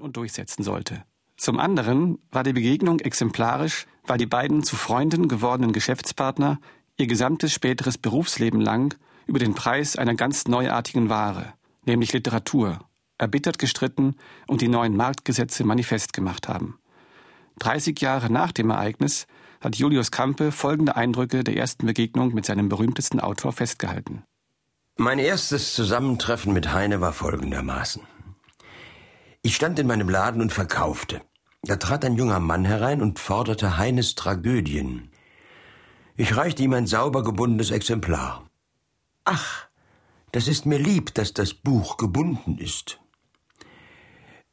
[0.00, 1.04] und durchsetzen sollte.
[1.36, 6.58] Zum anderen war die Begegnung exemplarisch, weil die beiden zu Freunden gewordenen Geschäftspartner
[6.96, 8.94] ihr gesamtes späteres Berufsleben lang
[9.26, 11.52] über den Preis einer ganz neuartigen Ware,
[11.84, 12.80] nämlich Literatur,
[13.18, 14.16] erbittert gestritten
[14.46, 16.78] und die neuen Marktgesetze manifest gemacht haben.
[17.60, 19.26] 30 Jahre nach dem Ereignis
[19.60, 24.22] hat Julius Campe folgende Eindrücke der ersten Begegnung mit seinem berühmtesten Autor festgehalten.
[24.96, 28.02] Mein erstes Zusammentreffen mit Heine war folgendermaßen.
[29.42, 31.22] Ich stand in meinem Laden und verkaufte.
[31.62, 35.10] Da trat ein junger Mann herein und forderte Heines Tragödien.
[36.16, 38.48] Ich reichte ihm ein sauber gebundenes Exemplar.
[39.24, 39.68] Ach,
[40.32, 43.00] das ist mir lieb, dass das Buch gebunden ist.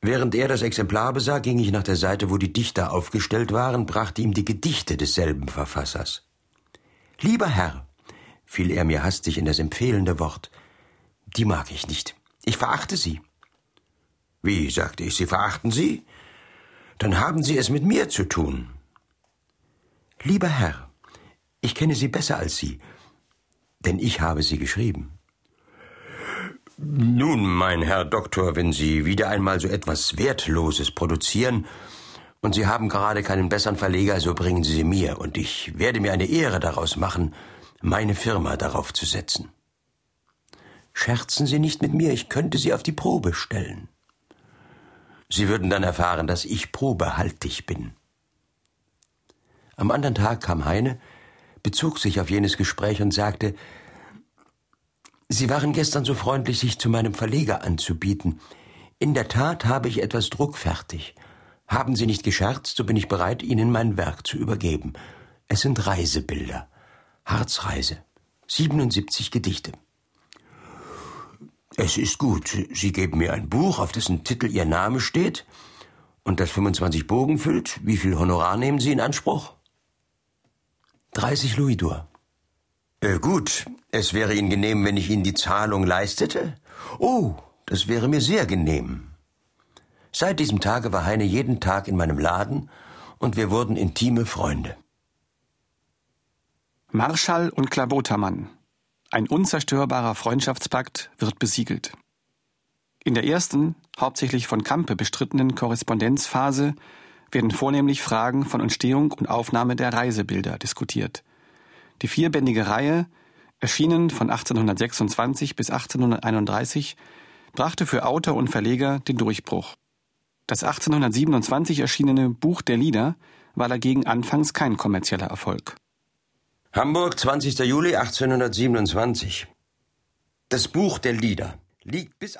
[0.02, 3.88] Während er das Exemplar besah, ging ich nach der Seite, wo die Dichter aufgestellt waren,
[3.88, 6.28] brachte ihm die Gedichte desselben Verfassers.
[7.20, 7.88] Lieber Herr,
[8.46, 10.52] fiel er mir hastig in das empfehlende Wort,
[11.26, 12.16] die mag ich nicht.
[12.44, 13.22] Ich verachte sie.
[14.46, 16.04] Wie, sagte ich, Sie verachten sie?
[17.00, 18.70] Dann haben Sie es mit mir zu tun.
[20.22, 20.90] Lieber Herr,
[21.62, 22.80] ich kenne Sie besser als Sie,
[23.80, 25.12] denn ich habe sie geschrieben.
[26.78, 31.66] Nun, mein Herr Doktor, wenn Sie wieder einmal so etwas Wertloses produzieren,
[32.42, 36.00] und Sie haben gerade keinen besseren Verleger, so bringen Sie sie mir, und ich werde
[36.00, 37.34] mir eine Ehre daraus machen,
[37.82, 39.50] meine Firma darauf zu setzen.
[40.94, 43.90] Scherzen Sie nicht mit mir, ich könnte Sie auf die Probe stellen.
[45.30, 47.94] Sie würden dann erfahren, dass ich probehaltig bin.
[49.76, 51.00] Am anderen Tag kam Heine,
[51.64, 53.56] bezog sich auf jenes Gespräch und sagte,
[55.28, 58.40] Sie waren gestern so freundlich, sich zu meinem Verleger anzubieten.
[59.00, 61.16] In der Tat habe ich etwas druckfertig.
[61.68, 64.94] Haben Sie nicht gescherzt, so bin ich bereit, Ihnen mein Werk zu übergeben.
[65.48, 66.70] Es sind Reisebilder.
[67.26, 67.98] Harzreise.
[68.48, 69.72] 77 Gedichte.
[71.78, 72.58] Es ist gut.
[72.74, 75.46] Sie geben mir ein Buch, auf dessen Titel Ihr Name steht
[76.24, 77.80] und das 25 Bogen füllt.
[77.84, 79.54] Wie viel Honorar nehmen Sie in Anspruch?
[81.14, 82.08] 30 Louisdor.
[83.02, 86.56] Äh, gut, es wäre Ihnen genehm, wenn ich Ihnen die Zahlung leistete?
[86.98, 89.08] Oh, das wäre mir sehr genehm.
[90.14, 92.70] Seit diesem Tage war Heine jeden Tag in meinem Laden
[93.20, 94.78] und wir wurden intime Freunde.
[96.92, 98.50] Marschall und Klabotermann.
[99.12, 101.94] Ein unzerstörbarer Freundschaftspakt wird besiegelt.
[103.04, 106.74] In der ersten, hauptsächlich von Kampe bestrittenen Korrespondenzphase
[107.32, 111.24] werden vornehmlich Fragen von Entstehung und Aufnahme der Reisebilder diskutiert.
[112.02, 113.08] Die vierbändige Reihe,
[113.60, 116.98] erschienen von 1826 bis 1831,
[117.54, 119.76] brachte für Autor und Verleger den Durchbruch.
[120.48, 123.16] Das 1827 erschienene Buch der Lieder
[123.54, 125.76] war dagegen anfangs kein kommerzieller Erfolg.
[126.78, 127.60] Hamburg, 20.
[127.60, 129.48] Juli 1827.
[130.50, 132.34] Das Buch der Lieder liegt bis